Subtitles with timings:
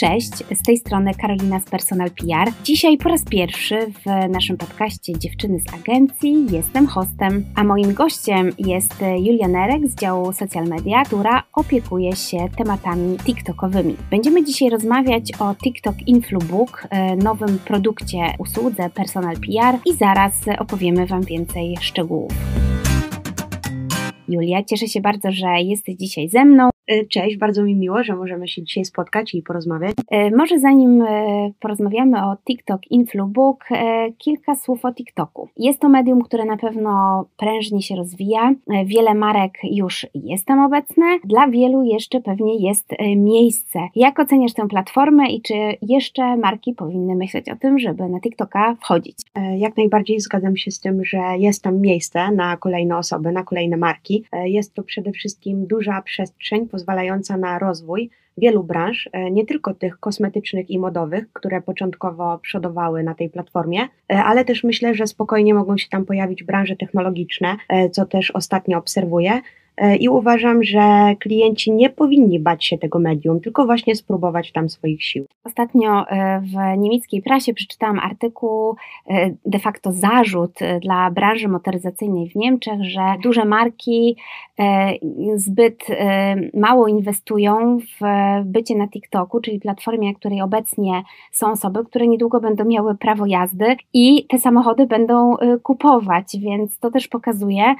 [0.00, 2.52] Cześć, z tej strony Karolina z Personal PR.
[2.64, 8.50] Dzisiaj po raz pierwszy w naszym podcaście Dziewczyny z Agencji jestem hostem, a moim gościem
[8.58, 13.96] jest Julia Nerek z działu social media, która opiekuje się tematami TikTokowymi.
[14.10, 21.06] Będziemy dzisiaj rozmawiać o TikTok Influbook, e, nowym produkcie, usłudze Personal PR i zaraz opowiemy
[21.06, 22.32] Wam więcej szczegółów.
[24.28, 26.70] Julia, cieszę się bardzo, że jesteś dzisiaj ze mną.
[26.90, 29.94] E, cześć, bardzo mi miło, że możemy się dzisiaj spotkać i porozmawiać.
[30.10, 33.64] E, może zanim e, porozmawiamy o TikTok Influbook,
[34.18, 35.48] kilka słów o TikToku.
[35.56, 38.54] Jest to medium, które na pewno prężnie się rozwija.
[38.84, 41.04] Wiele marek już jest tam obecne.
[41.24, 43.78] Dla wielu jeszcze pewnie jest miejsce.
[43.94, 48.74] Jak oceniasz tę platformę i czy jeszcze marki powinny myśleć o tym, żeby na TikToka
[48.80, 49.16] wchodzić?
[49.56, 53.76] Jak najbardziej zgadzam się z tym, że jest tam miejsce na kolejne osoby, na kolejne
[53.76, 54.24] marki.
[54.44, 60.00] Jest to przede wszystkim duża przestrzeń pozwalająca na rozwój wielu branż, e, nie tylko tych
[60.00, 65.54] kosmetycznych i modowych, które początkowo przodowały na tej platformie, e, ale też myślę, że spokojnie
[65.54, 69.40] mogą się tam pojawić branże technologiczne, e, co też ostatnio obserwuję.
[69.80, 74.68] E, i uważam, że klienci nie powinni bać się tego medium, tylko właśnie spróbować tam
[74.68, 75.26] swoich sił.
[75.44, 78.76] Ostatnio e, w niemieckiej prasie przeczytałam artykuł,
[79.10, 84.16] e, de facto zarzut dla branży motoryzacyjnej w Niemczech, że duże marki
[85.34, 85.86] zbyt
[86.54, 88.04] mało inwestują w
[88.44, 93.26] bycie na TikToku, czyli platformie, na której obecnie są osoby, które niedługo będą miały prawo
[93.26, 97.74] jazdy i te samochody będą kupować, więc to też pokazuje,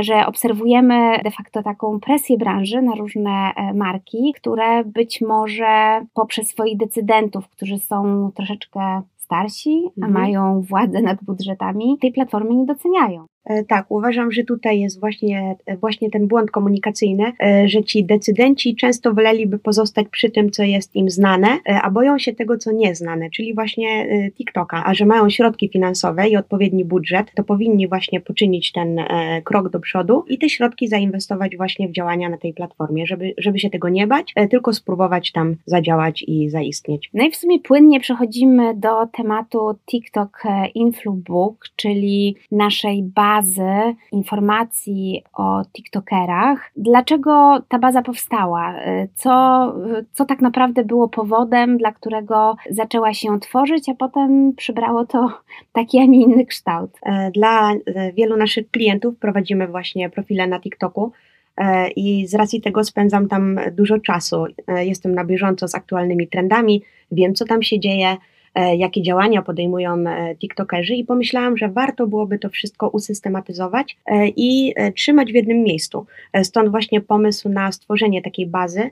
[0.00, 6.48] że obserwujemy de facto taką presję branży na różne e, marki, które być może poprzez
[6.48, 10.12] swoich decydentów, którzy są troszeczkę starsi, a mhm.
[10.12, 13.26] mają władzę nad budżetami, tej platformy nie doceniają.
[13.44, 18.04] E, tak, uważam, że tutaj jest właśnie, e, właśnie ten błąd komunikacyjny, e, że ci
[18.04, 22.72] decydenci często woleliby pozostać przy tym, co jest im znane, a boją się tego, co
[22.72, 24.84] nieznane, czyli właśnie TikToka.
[24.84, 29.00] A że mają środki finansowe i odpowiedni budżet, to powinni właśnie poczynić ten
[29.44, 33.58] krok do przodu i te środki zainwestować właśnie w działania na tej platformie, żeby, żeby
[33.58, 37.10] się tego nie bać, tylko spróbować tam zadziałać i zaistnieć.
[37.14, 40.42] No i w sumie płynnie przechodzimy do tematu TikTok
[40.74, 46.70] Influbook, czyli naszej bazy bazy informacji o TikTokerach.
[46.76, 48.74] Dlaczego ta baza powstała?
[49.14, 49.32] Co,
[50.12, 55.32] co tak naprawdę było powodem, dla którego zaczęła się tworzyć, a potem przybrało to
[55.72, 56.90] taki, a nie inny kształt?
[57.02, 61.12] E, dla e, wielu naszych klientów prowadzimy właśnie profile na TikToku.
[61.56, 64.44] E, I z racji tego spędzam tam dużo czasu.
[64.68, 66.82] Jestem na bieżąco z aktualnymi trendami,
[67.12, 68.16] wiem co tam się dzieje,
[68.54, 74.74] jakie działania podejmują e, TikTokerzy i pomyślałam, że warto byłoby to wszystko usystematyzować e, i
[74.96, 76.06] trzymać w jednym miejscu.
[76.42, 78.90] Stąd właśnie pomysł na stworzenie takiej bazy, E,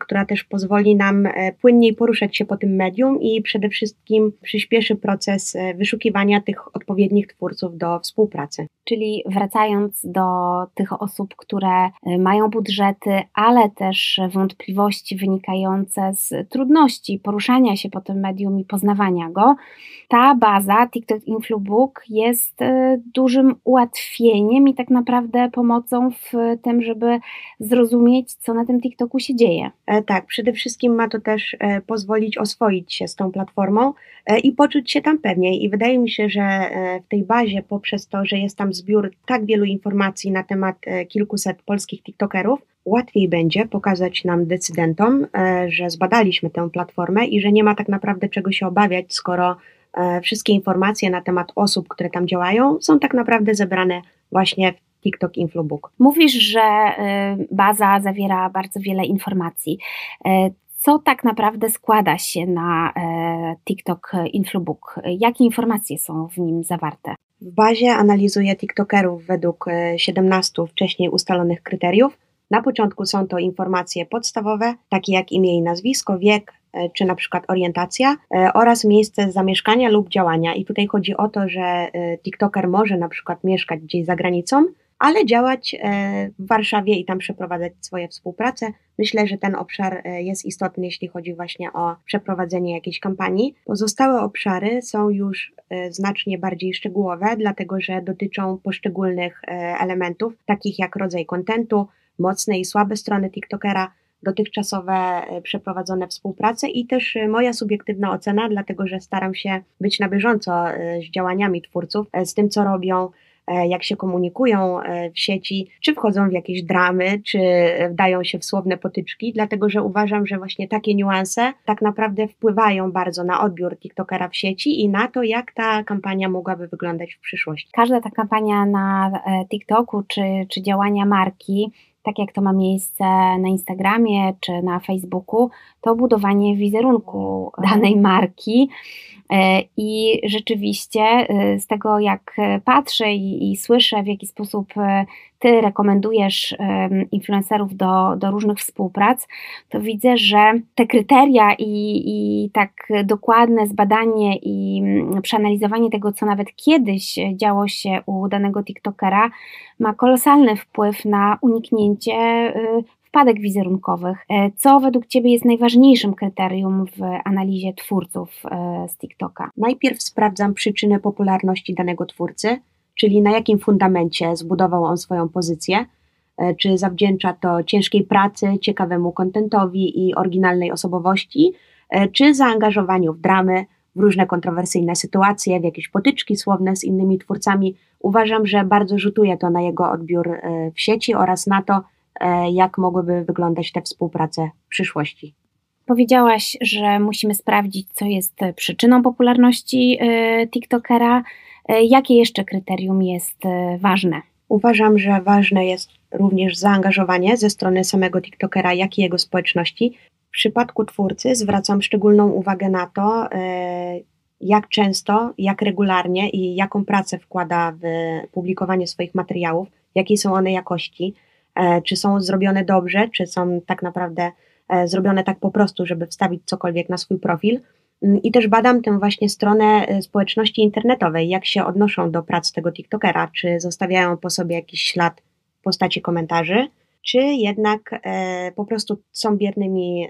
[0.00, 4.96] która też pozwoli nam e, płynniej poruszać się po tym medium i przede wszystkim przyspieszy
[4.96, 8.66] proces e, wyszukiwania tych odpowiednich twórców do współpracy.
[8.84, 10.22] Czyli wracając do
[10.74, 18.20] tych osób, które mają budżety, ale też wątpliwości wynikające z trudności poruszania się po tym
[18.20, 19.56] medium i poznawania go,
[20.08, 22.58] ta baza TikTok Influbook jest
[23.14, 27.20] dużym ułatwieniem i tak naprawdę pomocą w tym, żeby
[27.60, 29.67] zrozumieć, co na tym TikToku się dzieje.
[29.86, 33.92] E, tak, przede wszystkim ma to też e, pozwolić oswoić się z tą platformą
[34.26, 35.64] e, i poczuć się tam pewniej.
[35.64, 36.70] I wydaje mi się, że
[37.04, 40.76] w tej bazie, poprzez to, że jest tam zbiór tak wielu informacji na temat
[41.08, 45.26] kilkuset polskich TikTokerów, łatwiej będzie pokazać nam decydentom,
[45.68, 49.56] że zbadaliśmy tę platformę i że nie ma tak naprawdę czego się obawiać, skoro
[50.22, 54.02] wszystkie informacje na temat osób, które tam działają, są tak naprawdę zebrane
[54.32, 55.92] właśnie w TikTok Inflobook.
[55.98, 56.60] Mówisz, że
[57.40, 59.78] y, baza zawiera bardzo wiele informacji.
[60.26, 60.30] Y,
[60.78, 65.00] co tak naprawdę składa się na y, TikTok Inflobook?
[65.18, 67.14] Jakie informacje są w nim zawarte?
[67.40, 69.66] W bazie analizuję TikTokerów według
[69.96, 72.18] 17 wcześniej ustalonych kryteriów.
[72.50, 76.52] Na początku są to informacje podstawowe, takie jak imię i nazwisko, wiek,
[76.96, 78.16] czy na przykład orientacja
[78.54, 80.54] oraz miejsce zamieszkania lub działania.
[80.54, 81.88] I tutaj chodzi o to, że
[82.22, 84.64] TikToker może na przykład mieszkać gdzieś za granicą,
[84.98, 88.72] ale działać e, w Warszawie i tam przeprowadzać swoje współprace.
[88.98, 93.54] Myślę, że ten obszar e, jest istotny, jeśli chodzi właśnie o przeprowadzenie jakiejś kampanii.
[93.64, 99.40] Pozostałe obszary są już e, znacznie bardziej szczegółowe, dlatego że dotyczą poszczególnych
[99.80, 101.86] elementów, takich jak rodzaj kontentu,
[102.18, 103.92] mocne i słabe strony TikTokera,
[104.22, 110.64] dotychczasowe przeprowadzone współprace i też moja subiektywna ocena, dlatego że staram się być na bieżąco
[111.06, 113.10] z działaniami twórców, z tym co robią,
[113.68, 114.78] jak się komunikują
[115.14, 117.38] w sieci, czy wchodzą w jakieś dramy, czy
[117.90, 122.92] wdają się w słowne potyczki, dlatego że uważam, że właśnie takie niuanse tak naprawdę wpływają
[122.92, 127.20] bardzo na odbiór TikTokera w sieci i na to, jak ta kampania mogłaby wyglądać w
[127.20, 127.68] przyszłości.
[127.72, 129.12] Każda ta kampania na
[129.50, 131.72] TikToku, czy, czy działania marki,
[132.08, 133.04] tak jak to ma miejsce
[133.38, 135.50] na Instagramie czy na Facebooku,
[135.80, 138.68] to budowanie wizerunku danej marki.
[139.30, 145.04] E, I rzeczywiście e, z tego, jak patrzę i, i, słyszę, w jaki sposób e,
[145.38, 146.56] Ty rekomendujesz
[147.12, 149.28] influencerów do, do różnych współprac,
[149.68, 156.26] to widzę, że te kryteria i, i tak dokładne zbadanie i mm, przeanalizowanie tego, co
[156.26, 159.30] nawet kiedyś działo się u danego TikTokera,
[159.78, 162.14] ma kolosalny wpływ na uniknięcie
[163.08, 164.26] wpadek wizerunkowych.
[164.30, 169.50] E, co według Ciebie jest najważniejszym kryterium w analizie twórców e, z TikToka?
[169.56, 172.60] Najpierw sprawdzam przyczynę popularności danego twórcy,
[173.00, 175.86] czyli na jakim fundamencie zbudował on swoją pozycję.
[176.38, 181.52] E, czy zawdzięcza to ciężkiej pracy, ciekawemu kontentowi i oryginalnej osobowości,
[182.12, 183.64] czy zaangażowaniu w dramy,
[183.96, 187.76] w różne kontrowersyjne sytuacje, w jakieś potyczki słowne z innymi twórcami.
[188.00, 190.30] Uważam, że bardzo rzutuje to na jego odbiór
[190.74, 191.82] w sieci oraz na to,
[192.20, 195.34] E, jak mogłyby wyglądać te współprace w przyszłości.
[195.86, 201.22] Powiedziałaś, że musimy sprawdzić, co jest przyczyną popularności e, TikTokera.
[201.68, 203.38] E, jakie jeszcze kryterium jest
[203.78, 204.22] ważne?
[204.48, 209.98] Uważam, że ważne jest również zaangażowanie ze strony samego TikTokera, jak i jego społeczności.
[210.28, 213.28] W przypadku twórcy zwracam szczególną uwagę na to,
[214.40, 217.86] jak często, jak regularnie i jaką pracę wkłada w
[218.32, 221.14] publikowanie swoich materiałów, jakiej są one jakości
[221.58, 224.30] E, czy są zrobione dobrze, czy są tak naprawdę
[224.68, 227.60] e, zrobione tak po prostu, żeby wstawić cokolwiek na swój profil.
[228.02, 232.52] Mm, I też badam tę właśnie stronę e, społeczności internetowej, jak się odnoszą do prac
[232.52, 235.22] tego TikTokera, czy zostawiają po sobie jakiś ślad
[235.60, 236.68] w postaci komentarzy,
[237.06, 238.00] czy jednak
[238.56, 240.08] po prostu są biernymi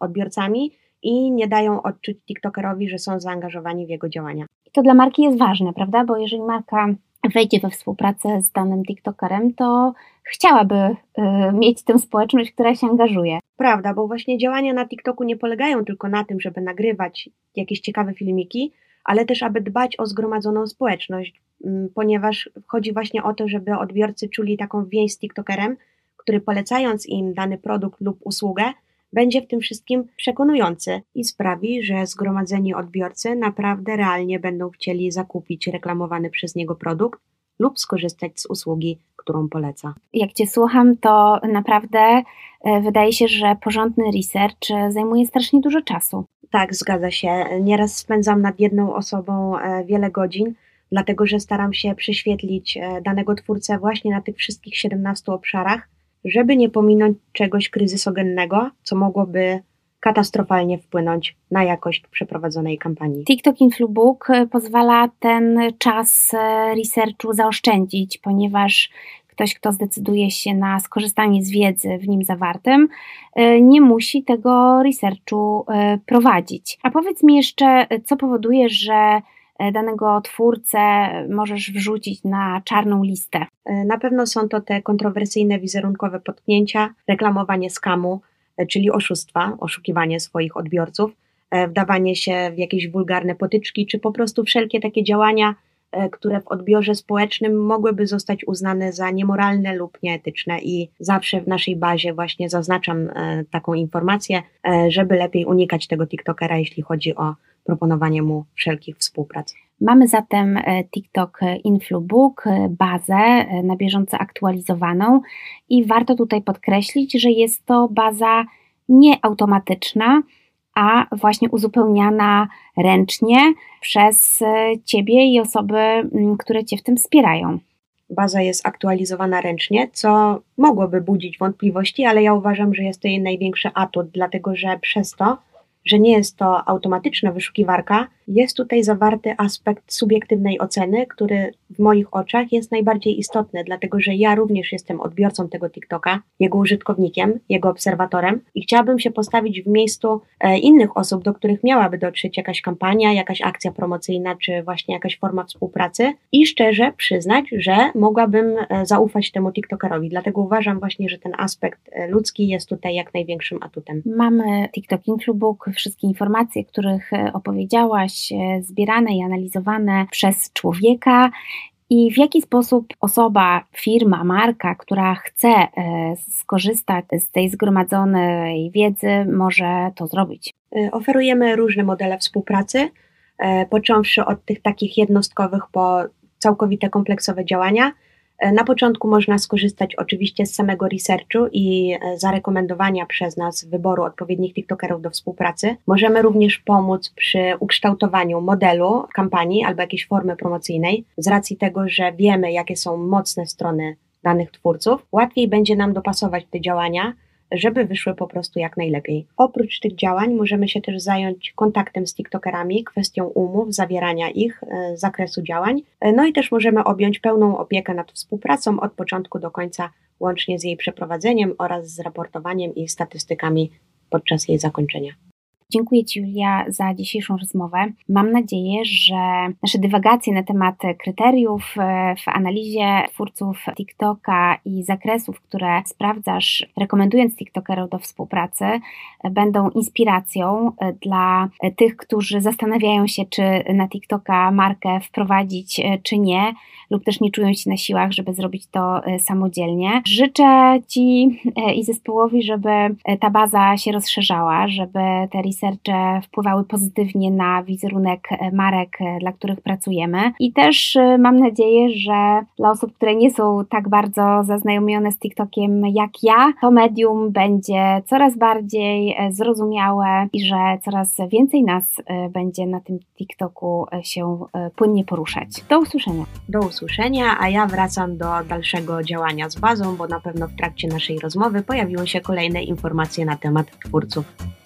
[0.00, 0.72] odbiorcami
[1.02, 4.46] i nie dają odczuć TikTokerowi, że są zaangażowani w jego działania.
[4.72, 6.04] To dla marki jest ważne, prawda?
[6.04, 6.94] Bo jeżeli marka
[7.34, 11.22] wejdzie we współpracę z danym TikTokerem, to chciałaby y,
[11.52, 13.38] mieć tę społeczność, która się angażuje.
[13.56, 18.14] Prawda, bo właśnie działania na TikToku nie polegają tylko na tym, żeby nagrywać jakieś ciekawe
[18.14, 18.72] filmiki,
[19.04, 24.28] ale też aby dbać o zgromadzoną społeczność, mm, ponieważ chodzi właśnie o to, żeby odbiorcy
[24.28, 25.76] czuli taką więź z TikTokerem,
[26.16, 28.64] który polecając im dany produkt lub usługę,
[29.12, 35.66] będzie w tym wszystkim przekonujący i sprawi, że zgromadzeni odbiorcy naprawdę realnie będą chcieli zakupić
[35.66, 37.20] reklamowany przez niego produkt
[37.58, 39.94] lub skorzystać z usługi, którą poleca.
[40.12, 42.22] Jak Cię słucham, to naprawdę
[42.60, 46.24] e, wydaje się, że porządny research zajmuje strasznie dużo czasu.
[46.50, 47.44] Tak, zgadza się.
[47.60, 50.54] Nieraz spędzam nad jedną osobą e, wiele godzin,
[50.92, 55.88] dlatego że staram się prześwietlić e, danego twórcę właśnie na tych wszystkich 17 obszarach,
[56.24, 59.60] żeby nie pominąć czegoś kryzysogennego, co mogłoby
[60.04, 63.24] katastrofalnie wpłynąć na jakość przeprowadzonej kampanii.
[63.24, 68.90] TikTok Influbook e, pozwala ten czas e, researchu zaoszczędzić, ponieważ
[69.26, 72.88] ktoś, kto zdecyduje się na skorzystanie z wiedzy w nim zawartym,
[73.34, 75.66] e, nie musi tego researchu
[76.06, 76.78] prowadzić.
[76.82, 79.20] A powiedz mi jeszcze, co powoduje, że
[79.72, 80.78] danego twórcę
[81.28, 83.46] możesz wrzucić na czarną listę?
[83.86, 88.20] Na pewno są to te kontrowersyjne wizerunkowe potknięcia, reklamowanie skamu,
[88.70, 91.10] czyli oszustwa, oszukiwanie swoich odbiorców,
[91.68, 95.54] wdawanie się w jakieś wulgarne potyczki, czy po prostu wszelkie takie działania,
[96.12, 100.58] które w odbiorze społecznym mogłyby zostać uznane za niemoralne lub nieetyczne.
[100.62, 103.08] I zawsze w naszej bazie właśnie zaznaczam
[103.50, 104.42] taką informację,
[104.88, 109.54] żeby lepiej unikać tego TikTokera, jeśli chodzi o proponowanie mu wszelkich współprac.
[109.80, 115.20] Mamy zatem e, TikTok Influbook, e, bazę e, na bieżąco aktualizowaną
[115.68, 118.44] i warto tutaj podkreślić, że jest to baza
[118.88, 120.22] nieautomatyczna,
[120.74, 124.42] a właśnie uzupełniana ręcznie przez
[124.84, 125.78] Ciebie i osoby,
[126.38, 127.58] które Cię w tym wspierają.
[128.10, 133.20] Baza jest aktualizowana ręcznie, co mogłoby budzić wątpliwości, ale ja uważam, że jest to jej
[133.20, 135.38] największy atut, dlatego że przez to
[135.84, 142.14] że nie jest to automatyczna wyszukiwarka, jest tutaj zawarty aspekt subiektywnej oceny, który w moich
[142.14, 147.70] oczach jest najbardziej istotny, dlatego że ja również jestem odbiorcą tego TikToka, jego użytkownikiem, jego
[147.70, 152.60] obserwatorem i chciałabym się postawić w miejscu e, innych osób, do których miałaby dotrzeć jakaś
[152.60, 158.86] kampania, jakaś akcja promocyjna, czy właśnie jakaś forma współpracy i szczerze przyznać, że mogłabym e,
[158.86, 160.08] zaufać temu TikTokerowi.
[160.08, 164.02] Dlatego uważam właśnie, że ten aspekt e, ludzki jest tutaj jak największym atutem.
[164.06, 168.13] Mamy TikTok Influbook, wszystkie informacje, których opowiedziałaś,
[168.60, 171.30] zbierane i analizowane przez człowieka
[171.90, 175.68] i w jaki sposób osoba, firma, marka, która chce e,
[176.30, 180.54] skorzystać z tej zgromadzonej wiedzy, może to zrobić?
[180.76, 182.90] E, oferujemy różne modele współpracy,
[183.38, 186.02] e, począwszy od tych takich jednostkowych po
[186.38, 187.92] całkowite kompleksowe działania.
[188.38, 194.02] E, na początku można skorzystać oczywiście z samego researchu i e, zarekomendowania przez nas wyboru
[194.02, 195.76] odpowiednich TikTokerów do współpracy.
[195.86, 202.12] Możemy również pomóc przy ukształtowaniu modelu kampanii albo jakiejś formy promocyjnej, z racji tego, że
[202.12, 205.06] wiemy, jakie są mocne strony danych twórców.
[205.12, 207.12] Łatwiej będzie nam dopasować te działania
[207.54, 209.26] żeby wyszły po prostu jak najlepiej.
[209.36, 214.96] Oprócz tych działań możemy się też zająć kontaktem z TikTokerami, kwestią umów, zawierania ich, e,
[214.96, 219.50] zakresu działań, e, no i też możemy objąć pełną opiekę nad współpracą od początku do
[219.50, 223.70] końca, łącznie z jej przeprowadzeniem oraz z raportowaniem i statystykami
[224.10, 225.12] podczas jej zakończenia.
[225.72, 227.86] Dziękuję Ci, Julia, za dzisiejszą rozmowę.
[228.08, 229.14] Mam nadzieję, że
[229.62, 237.36] nasze dywagacje na temat kryteriów e, w analizie twórców TikToka i zakresów, które sprawdzasz, rekomendując
[237.36, 238.64] TikTokerów do współpracy,
[239.30, 243.42] będą inspiracją e, dla tych, którzy zastanawiają się, czy
[243.74, 246.54] na TikToka markę wprowadzić, e, czy nie,
[246.90, 250.02] lub też nie czują się na siłach, żeby zrobić to samodzielnie.
[250.06, 251.40] Życzę Ci
[251.74, 252.68] i zespołowi, żeby
[253.20, 259.32] ta baza się rozszerzała, żeby te researche wpływały pozytywnie na wizerunek e, marek, e, dla
[259.32, 260.32] których pracujemy.
[260.40, 265.18] I też e, mam nadzieję, że dla osób, które nie są tak bardzo zaznajomione z
[265.18, 271.84] TikTokiem jak ja, to medium będzie coraz bardziej zrozumiałe i że coraz więcej nas
[272.30, 274.38] będzie na tym TikToku się
[274.76, 275.48] płynnie poruszać.
[275.68, 276.24] Do usłyszenia.
[276.48, 280.88] Do usłyszenia, a ja wracam do dalszego działania z bazą, bo na pewno w trakcie
[280.88, 284.63] naszej rozmowy pojawiły się kolejne informacje na temat twórców.